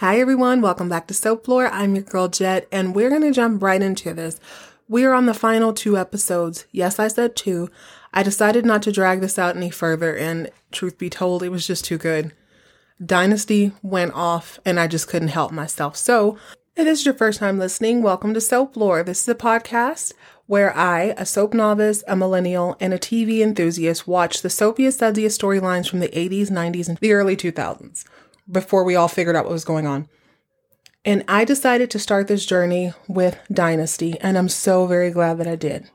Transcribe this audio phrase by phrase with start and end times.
[0.00, 1.70] Hi everyone, welcome back to Soaplore.
[1.72, 4.38] I'm your girl Jet, and we're gonna jump right into this.
[4.88, 6.66] We are on the final two episodes.
[6.70, 7.70] Yes, I said two.
[8.12, 11.66] I decided not to drag this out any further, and truth be told, it was
[11.66, 12.34] just too good.
[13.02, 15.96] Dynasty went off, and I just couldn't help myself.
[15.96, 16.36] So,
[16.76, 19.02] if this is your first time listening, welcome to Soaplore.
[19.02, 20.12] This is a podcast
[20.44, 25.40] where I, a soap novice, a millennial, and a TV enthusiast, watch the soapiest, sudziest
[25.40, 28.04] storylines from the 80s, 90s, and the early 2000s
[28.50, 30.08] before we all figured out what was going on.
[31.04, 35.46] And I decided to start this journey with Dynasty, and I'm so very glad that
[35.46, 35.88] I did.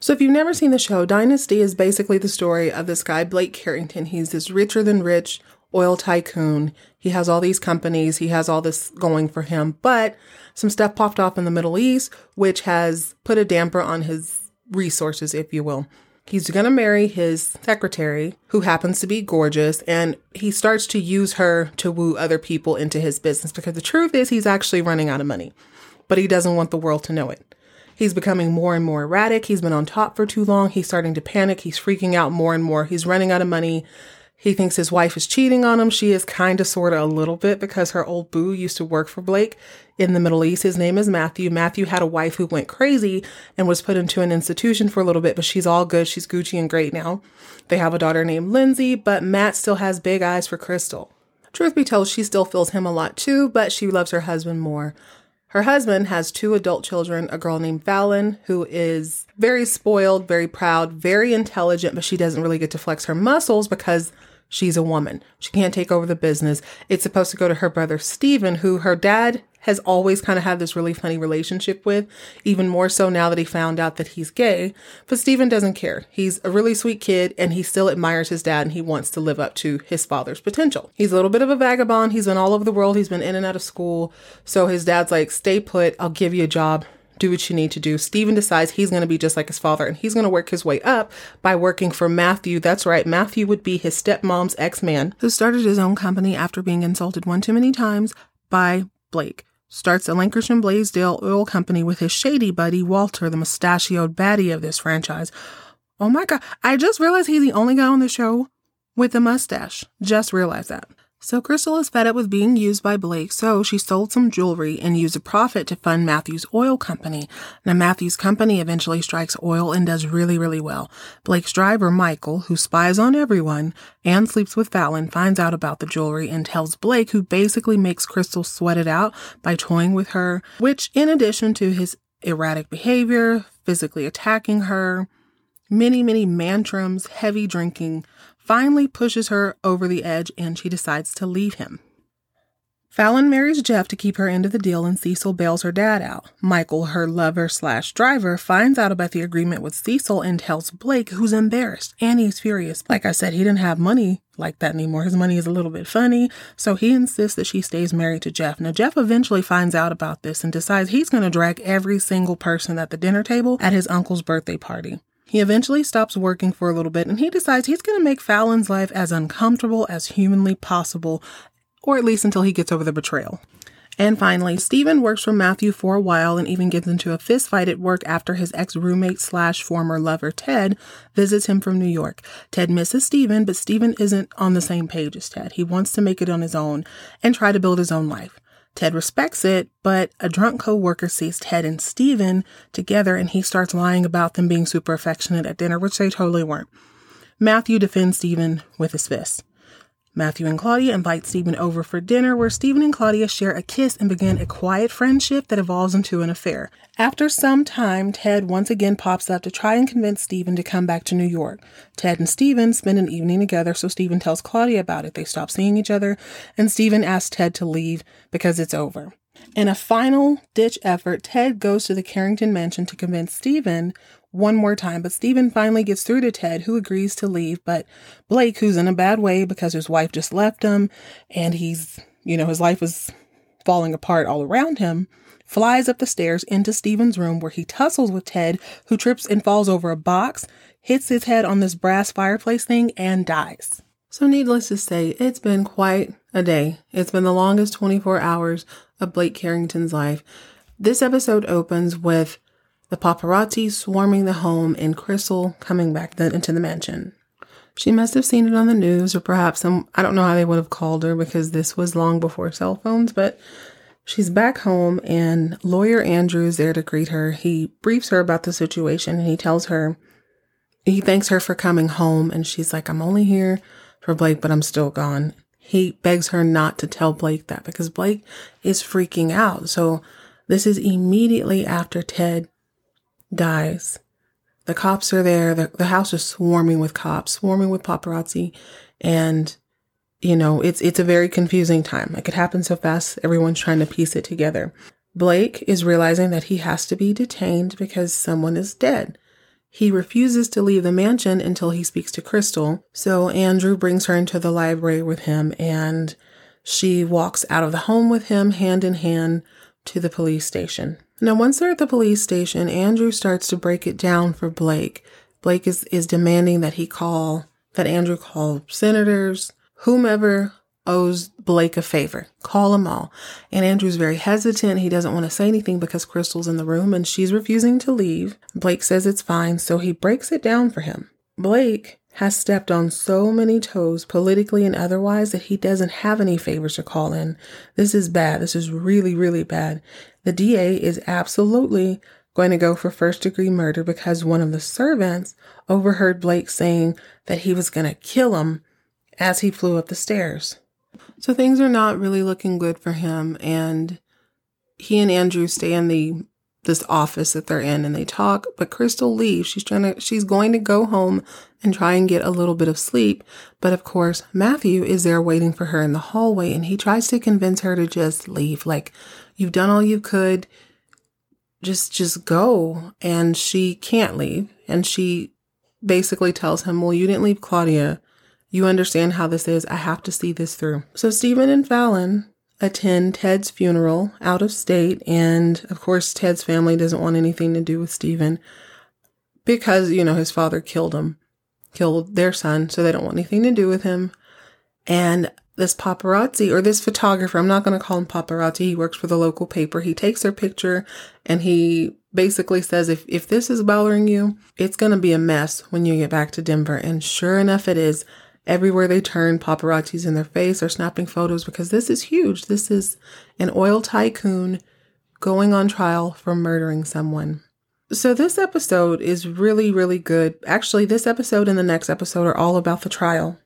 [0.00, 3.24] So, if you've never seen the show, Dynasty is basically the story of this guy,
[3.24, 4.06] Blake Carrington.
[4.06, 5.40] He's this richer than rich
[5.74, 6.72] oil tycoon.
[6.96, 10.16] He has all these companies, he has all this going for him, but
[10.54, 14.50] some stuff popped off in the Middle East, which has put a damper on his
[14.70, 15.86] resources, if you will.
[16.28, 20.98] He's going to marry his secretary, who happens to be gorgeous, and he starts to
[20.98, 24.82] use her to woo other people into his business because the truth is he's actually
[24.82, 25.54] running out of money,
[26.06, 27.54] but he doesn't want the world to know it.
[27.94, 29.46] He's becoming more and more erratic.
[29.46, 30.68] He's been on top for too long.
[30.68, 31.62] He's starting to panic.
[31.62, 32.84] He's freaking out more and more.
[32.84, 33.84] He's running out of money.
[34.40, 35.90] He thinks his wife is cheating on him.
[35.90, 38.84] She is kind of, sort of, a little bit because her old boo used to
[38.84, 39.58] work for Blake
[39.98, 40.62] in the Middle East.
[40.62, 41.50] His name is Matthew.
[41.50, 43.24] Matthew had a wife who went crazy
[43.56, 46.06] and was put into an institution for a little bit, but she's all good.
[46.06, 47.20] She's Gucci and great now.
[47.66, 51.08] They have a daughter named Lindsay, but Matt still has big eyes for Krystle.
[51.52, 54.60] Truth be told, she still feels him a lot too, but she loves her husband
[54.60, 54.94] more.
[55.48, 60.46] Her husband has two adult children, a girl named Fallon, who is very spoiled, very
[60.46, 64.12] proud, very intelligent, but she doesn't really get to flex her muscles because
[64.48, 65.22] She's a woman.
[65.38, 66.62] She can't take over the business.
[66.88, 70.44] It's supposed to go to her brother Steven, who her dad has always kind of
[70.44, 72.06] had this really funny relationship with,
[72.44, 74.72] even more so now that he found out that he's gay.
[75.06, 76.06] But Steven doesn't care.
[76.10, 79.20] He's a really sweet kid and he still admires his dad and he wants to
[79.20, 80.90] live up to his father's potential.
[80.94, 82.12] He's a little bit of a vagabond.
[82.12, 82.96] He's been all over the world.
[82.96, 84.12] He's been in and out of school.
[84.44, 85.94] So his dad's like, stay put.
[85.98, 86.86] I'll give you a job
[87.18, 87.98] do what you need to do.
[87.98, 90.50] Steven decides he's going to be just like his father and he's going to work
[90.50, 91.12] his way up
[91.42, 92.60] by working for Matthew.
[92.60, 96.62] That's right, Matthew would be his stepmom's ex man who started his own company after
[96.62, 98.14] being insulted one too many times
[98.50, 99.44] by Blake.
[99.68, 104.54] Starts a Lankershim and Blaisdel oil company with his shady buddy Walter, the mustachioed baddie
[104.54, 105.30] of this franchise.
[106.00, 108.48] Oh my god, I just realized he's the only guy on the show
[108.96, 109.84] with a mustache.
[110.00, 110.88] Just realized that.
[111.20, 114.78] So Krystle is fed up with being used by Blake, so she sold some jewelry
[114.78, 117.28] and used a profit to fund Matthew's oil company.
[117.66, 120.88] Now Matthew's company eventually strikes oil and does really, really well.
[121.24, 123.74] Blake's driver, Michael, who spies on everyone
[124.04, 128.06] and sleeps with Fallon, finds out about the jewelry and tells Blake, who basically makes
[128.06, 129.12] Krystle sweat it out
[129.42, 135.08] by toying with her, which in addition to his erratic behavior, physically attacking her,
[135.68, 138.04] many, many mantrums, heavy drinking,
[138.48, 141.80] finally pushes her over the edge and she decides to leave him.
[142.88, 146.00] Fallon marries Jeff to keep her end of the deal and Cecil bails her dad
[146.00, 146.30] out.
[146.40, 151.10] Michael, her lover slash driver, finds out about the agreement with Cecil and tells Blake,
[151.10, 151.94] who's embarrassed.
[152.00, 152.82] And he's furious.
[152.88, 155.02] Like I said, he didn't have money like that anymore.
[155.04, 158.30] His money is a little bit funny, so he insists that she stays married to
[158.30, 158.60] Jeff.
[158.60, 162.34] Now, Jeff eventually finds out about this and decides he's going to drag every single
[162.34, 165.00] person at the dinner table at his uncle's birthday party.
[165.28, 168.20] He eventually stops working for a little bit and he decides he's going to make
[168.20, 171.22] Fallon's life as uncomfortable as humanly possible,
[171.82, 173.40] or at least until he gets over the betrayal.
[174.00, 177.48] And finally, Steven works for Matthew for a while and even gets into a fist
[177.48, 180.78] fight at work after his ex roommate slash former lover, Ted,
[181.14, 182.22] visits him from New York.
[182.52, 185.52] Ted misses Steven, but Steven isn't on the same page as Ted.
[185.52, 186.84] He wants to make it on his own
[187.24, 188.38] and try to build his own life.
[188.78, 193.74] Ted respects it, but a drunk co-worker sees Ted and Steven together and he starts
[193.74, 196.68] lying about them being super affectionate at dinner, which they totally weren't.
[197.40, 199.42] Matthew defends Steven with his fist.
[200.18, 203.96] Matthew and Claudia invite Steven over for dinner, where Steven and Claudia share a kiss
[203.98, 206.72] and begin a quiet friendship that evolves into an affair.
[206.98, 210.86] After some time, Ted once again pops up to try and convince Steven to come
[210.86, 211.60] back to New York.
[211.96, 215.14] Ted and Steven spend an evening together, so Steven tells Claudia about it.
[215.14, 216.18] They stop seeing each other,
[216.56, 218.02] and Steven asks Ted to leave
[218.32, 219.12] because it's over.
[219.54, 223.92] In a final ditch effort, Ted goes to the Carrington mansion to convince Steven
[224.30, 227.64] one more time, but Steven finally gets through to Ted, who agrees to leave.
[227.64, 227.86] But
[228.28, 230.90] Blake, who's in a bad way because his wife just left him
[231.30, 233.10] and he's, you know, his life is
[233.64, 235.08] falling apart all around him,
[235.44, 239.42] flies up the stairs into Steven's room where he tussles with Ted, who trips and
[239.42, 240.46] falls over a box,
[240.80, 243.82] hits his head on this brass fireplace thing, and dies.
[244.10, 246.78] So, needless to say, it's been quite a day.
[246.92, 248.64] It's been the longest 24 hours
[249.00, 250.24] of Blake Carrington's life.
[250.78, 252.38] This episode opens with
[252.88, 257.12] the paparazzi swarming the home and Krystle coming back the, into the mansion.
[257.76, 260.34] She must have seen it on the news, or perhaps some, I don't know how
[260.34, 263.38] they would have called her because this was long before cell phones, but
[264.06, 267.32] she's back home and lawyer Andrew is there to greet her.
[267.32, 269.98] He briefs her about the situation and he tells her,
[270.86, 272.30] he thanks her for coming home.
[272.30, 273.60] And she's like, I'm only here
[274.00, 275.34] for Blake, but I'm still gone.
[275.58, 278.24] He begs her not to tell Blake that because Blake
[278.62, 279.68] is freaking out.
[279.68, 280.02] So
[280.46, 282.48] this is immediately after Ted
[283.34, 283.98] dies.
[284.64, 285.54] The cops are there.
[285.54, 288.54] The, the house is swarming with cops, swarming with paparazzi.
[289.00, 289.54] And,
[290.20, 292.12] you know, it's, it's a very confusing time.
[292.14, 293.18] Like it happens so fast.
[293.22, 294.72] Everyone's trying to piece it together.
[295.14, 299.18] Blake is realizing that he has to be detained because someone is dead.
[299.70, 302.82] He refuses to leave the mansion until he speaks to Krystle.
[302.92, 306.14] So Andrew brings her into the library with him and
[306.62, 309.42] she walks out of the home with him hand in hand
[309.86, 310.98] to the police station.
[311.20, 315.04] Now, once they're at the police station, Andrew starts to break it down for Blake.
[315.42, 320.52] Blake is, is demanding that he call, that Andrew call senators, whomever
[320.88, 322.28] owes Blake a favor.
[322.42, 323.12] Call them all.
[323.52, 324.80] And Andrew's very hesitant.
[324.80, 327.92] He doesn't want to say anything because Krystle's in the room and she's refusing to
[327.92, 328.36] leave.
[328.54, 331.10] Blake says it's fine, so he breaks it down for him.
[331.36, 336.36] Blake has stepped on so many toes, politically and otherwise, that he doesn't have any
[336.36, 337.36] favors to call in.
[337.76, 338.40] This is bad.
[338.40, 339.80] This is really, really bad.
[340.24, 342.00] The DA is absolutely
[342.34, 345.36] going to go for first degree murder because one of the servants
[345.68, 348.64] overheard Blake saying that he was going to kill him
[349.18, 350.58] as he flew up the stairs.
[351.18, 353.36] So things are not really looking good for him.
[353.40, 353.98] And
[354.78, 356.24] he and Andrew stay in the
[356.64, 359.48] this office that they're in and they talk, but Krystle leaves.
[359.48, 361.24] She's trying to, she's going to go home
[361.62, 363.24] and try and get a little bit of sleep.
[363.60, 367.08] But of course, Matthew is there waiting for her in the hallway and he tries
[367.08, 368.66] to convince her to just leave.
[368.66, 368.92] Like,
[369.34, 370.46] you've done all you could.
[371.62, 372.92] Just, just go.
[373.00, 374.52] And she can't leave.
[374.68, 375.32] And she
[375.84, 378.00] basically tells him, well, you didn't leave Claudia.
[378.50, 379.66] You understand how this is.
[379.66, 380.84] I have to see this through.
[380.94, 385.02] So Steven and Fallon attend Ted's funeral out of state.
[385.06, 388.38] And of course, Ted's family doesn't want anything to do with Steven
[389.44, 391.18] because, you know, his father killed him,
[391.74, 392.68] killed their son.
[392.68, 394.12] So they don't want anything to do with him.
[394.86, 398.60] And this paparazzi or this photographer, I'm not going to call him paparazzi.
[398.60, 399.80] He works for the local paper.
[399.80, 400.86] He takes their picture
[401.26, 405.18] and he basically says, if, if this is bothering you, it's going to be a
[405.18, 406.76] mess when you get back to Denver.
[406.76, 408.04] And sure enough, it is.
[408.48, 412.46] Everywhere they turn, paparazzi's in their face are snapping photos because this is huge.
[412.46, 412.96] This is
[413.38, 414.60] an oil tycoon
[415.20, 417.42] going on trial for murdering someone.
[417.92, 420.38] So, this episode is really, really good.
[420.46, 423.38] Actually, this episode and the next episode are all about the trial.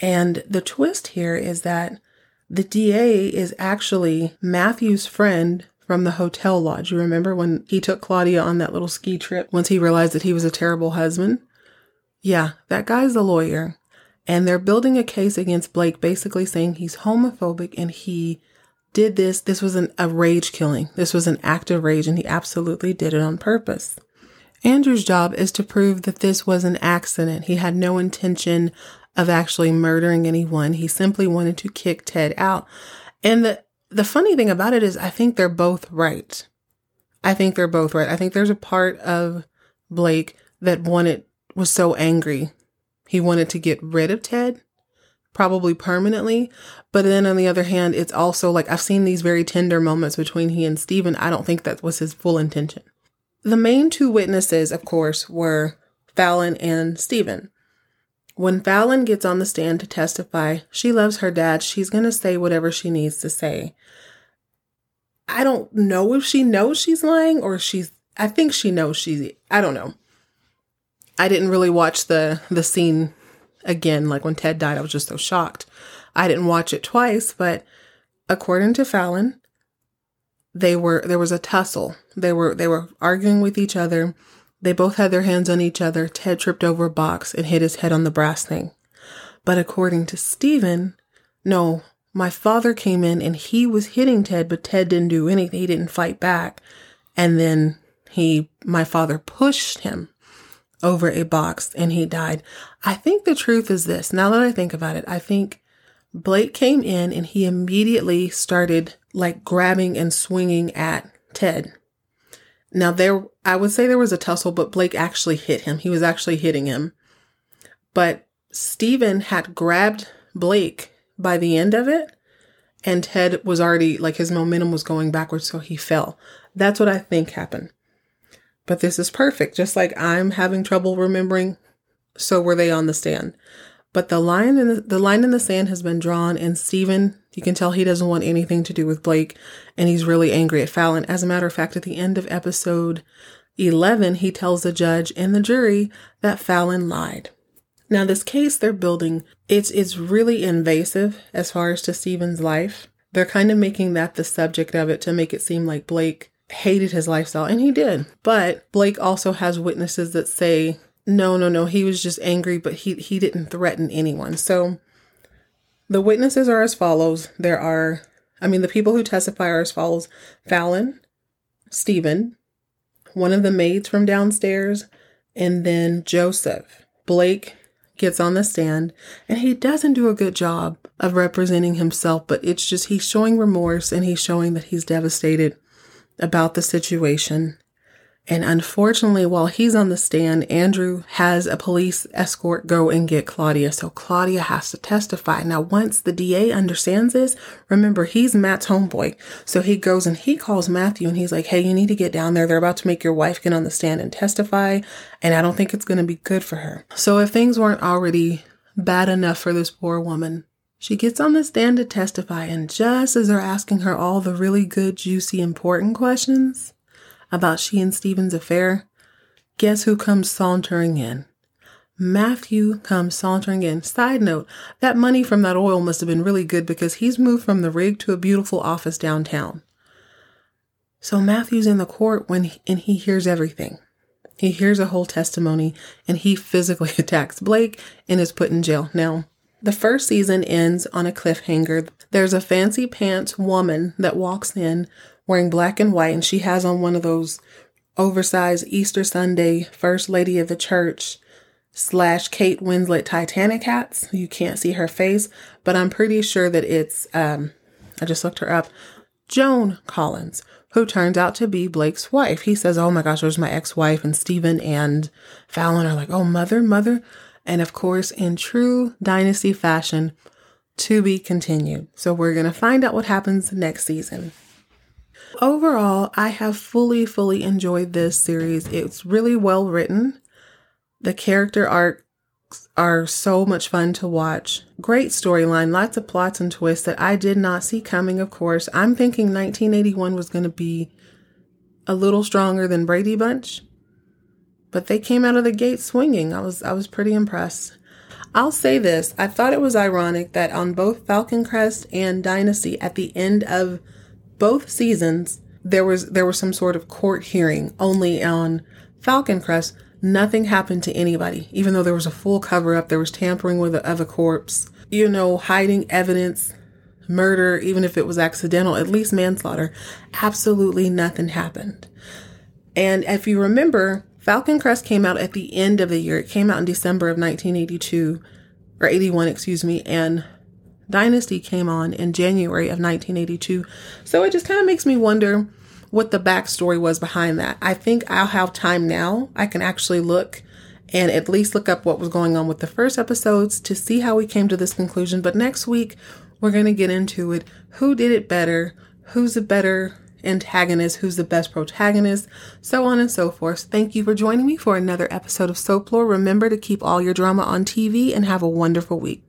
[0.00, 2.00] And the twist here is that
[2.48, 6.92] the DA is actually Matthew's friend from the hotel lodge.
[6.92, 10.22] You remember when he took Claudia on that little ski trip once he realized that
[10.22, 11.40] he was a terrible husband?
[12.20, 13.76] Yeah, that guy's the lawyer.
[14.26, 18.40] And they're building a case against Blake, basically saying he's homophobic and he
[18.92, 19.40] did this.
[19.40, 20.88] This was an, a rage killing.
[20.96, 23.98] This was an act of rage, and he absolutely did it on purpose.
[24.64, 27.44] Andrew's job is to prove that this was an accident.
[27.44, 28.72] He had no intention
[29.14, 30.72] of actually murdering anyone.
[30.72, 32.66] He simply wanted to kick Ted out.
[33.22, 36.46] And the, the funny thing about it is, I think they're both right.
[37.22, 38.08] I think they're both right.
[38.08, 39.46] I think there's a part of
[39.90, 41.24] Blake that wanted,
[41.54, 42.50] was so angry
[43.06, 44.62] he wanted to get rid of Ted,
[45.32, 46.50] probably permanently.
[46.92, 50.16] But then on the other hand, it's also like I've seen these very tender moments
[50.16, 51.16] between he and Steven.
[51.16, 52.82] I don't think that was his full intention.
[53.42, 55.78] The main two witnesses, of course, were
[56.16, 57.50] Fallon and Steven.
[58.34, 61.62] When Fallon gets on the stand to testify, she loves her dad.
[61.62, 63.74] She's going to say whatever she needs to say.
[65.28, 69.32] I don't know if she knows she's lying or she's, I think she knows she's,
[69.50, 69.94] I don't know.
[71.18, 73.14] I didn't really watch the the scene
[73.64, 74.08] again.
[74.08, 75.66] Like when Ted died, I was just so shocked.
[76.14, 77.64] I didn't watch it twice, but
[78.28, 79.40] according to Fallon,
[80.54, 81.96] they were there was a tussle.
[82.16, 84.14] They were they were arguing with each other.
[84.60, 86.08] They both had their hands on each other.
[86.08, 88.72] Ted tripped over a box and hit his head on the brass thing.
[89.44, 90.96] But according to Steven,
[91.44, 91.82] no,
[92.12, 95.60] my father came in and he was hitting Ted, but Ted didn't do anything.
[95.60, 96.62] He didn't fight back.
[97.16, 97.78] And then
[98.10, 100.08] he, my father pushed him
[100.82, 102.42] over a box and he died.
[102.84, 104.12] I think the truth is this.
[104.12, 105.62] Now that I think about it, I think
[106.12, 111.72] Blake came in and he immediately started like grabbing and swinging at Ted.
[112.72, 115.78] Now there, I would say there was a tussle, but Blake actually hit him.
[115.78, 116.92] He was actually hitting him.
[117.94, 122.16] But Steven had grabbed Blake by the end of it
[122.84, 125.48] and Ted was already like his momentum was going backwards.
[125.48, 126.18] So he fell.
[126.54, 127.70] That's what I think happened.
[128.66, 129.56] But this is perfect.
[129.56, 131.56] Just like I'm having trouble remembering
[132.18, 133.34] so were they on the stand.
[133.92, 137.16] But the line in the, the line in the sand has been drawn, and Steven,
[137.34, 139.36] you can tell he doesn't want anything to do with Blake,
[139.76, 141.06] and he's really angry at Fallon.
[141.06, 143.02] As a matter of fact, at the end of episode
[143.56, 147.30] 11, he tells the judge and the jury that Fallon lied.
[147.88, 152.88] Now, this case they're building, it's it's really invasive as far as to Steven's life.
[153.12, 156.30] They're kind of making that the subject of it to make it seem like Blake
[156.48, 158.06] hated his lifestyle, and he did.
[158.22, 162.74] But Blake also has witnesses that say, no, no, no, he was just angry, but
[162.74, 164.36] he he didn't threaten anyone.
[164.36, 164.78] So
[165.88, 167.28] the witnesses are as follows.
[167.38, 168.02] There are,
[168.40, 170.08] I mean, the people who testify are as follows:
[170.48, 171.00] Fallon,
[171.70, 172.36] Steven,
[173.14, 174.86] one of the maids from downstairs,
[175.36, 176.84] and then Joseph.
[177.06, 177.54] Blake
[177.96, 178.92] gets on the stand
[179.28, 183.38] and he doesn't do a good job of representing himself, but it's just he's showing
[183.38, 185.56] remorse and he's showing that he's devastated
[186.18, 187.58] about the situation.
[188.28, 193.24] And unfortunately, while he's on the stand, Andrew has a police escort go and get
[193.24, 193.70] Claudia.
[193.70, 195.44] So Claudia has to testify.
[195.44, 197.36] Now, once the DA understands this,
[197.68, 199.14] remember, he's Matt's homeboy.
[199.44, 202.12] So he goes and he calls Matthew and he's like, Hey, you need to get
[202.12, 202.48] down there.
[202.48, 204.80] They're about to make your wife get on the stand and testify.
[205.22, 206.84] And I don't think it's going to be good for her.
[206.96, 208.42] So if things weren't already
[208.76, 210.44] bad enough for this poor woman,
[210.78, 212.44] she gets on the stand to testify.
[212.44, 216.74] And just as they're asking her all the really good, juicy, important questions,
[217.32, 218.88] about she and Steven's affair,
[219.58, 221.24] guess who comes sauntering in?
[221.98, 223.82] Matthew comes sauntering in.
[223.82, 224.46] Side note,
[224.80, 227.70] that money from that oil must have been really good because he's moved from the
[227.70, 229.62] rig to a beautiful office downtown.
[231.00, 233.78] So Matthew's in the court when he, and he hears everything.
[234.36, 235.74] He hears a whole testimony
[236.06, 238.90] and he physically attacks Blake and is put in jail.
[238.92, 239.24] Now,
[239.62, 241.88] the first season ends on a cliffhanger.
[242.10, 244.86] There's a fancy pants woman that walks in
[245.26, 247.40] wearing black and white, and she has on one of those
[247.96, 251.18] oversized Easter Sunday First Lady of the Church
[251.72, 254.08] slash Kate Winslet Titanic hats.
[254.12, 255.28] You can't see her face,
[255.64, 257.52] but I'm pretty sure that it's, um,
[258.00, 258.68] I just looked her up,
[259.28, 262.42] Joan Collins, who turns out to be Blake's wife.
[262.42, 264.04] He says, Oh my gosh, there's my ex wife.
[264.04, 265.10] And Steven and
[265.48, 267.02] Fallon are like, Oh, mother, mother.
[267.46, 270.12] And of course, in true dynasty fashion,
[270.78, 271.88] to be continued.
[271.94, 274.32] So we're going to find out what happens next season.
[275.40, 278.66] Overall, I have fully, fully enjoyed this series.
[278.68, 280.20] It's really well written.
[281.00, 282.02] The character arcs
[282.76, 284.62] are so much fun to watch.
[284.80, 288.68] Great storyline, lots of plots and twists that I did not see coming, of course.
[288.72, 290.90] I'm thinking 1981 was going to be
[291.86, 293.62] a little stronger than Brady Bunch,
[294.76, 296.34] but they came out of the gate swinging.
[296.34, 297.78] I was I was pretty impressed.
[298.34, 302.78] I'll say this, I thought it was ironic that on both Falcon Crest and Dynasty
[302.78, 303.80] at the end of
[304.38, 307.72] both seasons there was there was some sort of court hearing.
[307.80, 308.60] Only on
[309.00, 311.48] Falcon Crest, nothing happened to anybody.
[311.52, 314.04] Even though there was a full cover up, there was tampering with a, of a
[314.04, 316.52] corpse, you know, hiding evidence,
[317.08, 319.72] murder, even if it was accidental, at least manslaughter.
[320.20, 321.88] Absolutely nothing happened.
[322.76, 326.18] And if you remember, Falcon Crest came out at the end of the year.
[326.18, 328.20] It came out in December of 1982
[328.80, 330.24] or 81, excuse me, and
[330.90, 333.64] Dynasty came on in January of 1982.
[334.02, 335.46] So it just kind of makes me wonder
[335.92, 337.56] what the backstory was behind that.
[337.62, 339.28] I think I'll have time now.
[339.36, 340.42] I can actually look
[340.92, 344.00] and at least look up what was going on with the first episodes to see
[344.00, 345.22] how we came to this conclusion.
[345.22, 345.94] But next week,
[346.40, 347.44] we're going to get into it.
[347.74, 348.74] Who did it better?
[349.10, 350.98] Who's a better antagonist?
[350.98, 352.28] Who's the best protagonist?
[352.60, 353.60] So on and so forth.
[353.62, 356.08] Thank you for joining me for another episode of Soaplore.
[356.08, 359.25] Remember to keep all your drama on TV and have a wonderful week.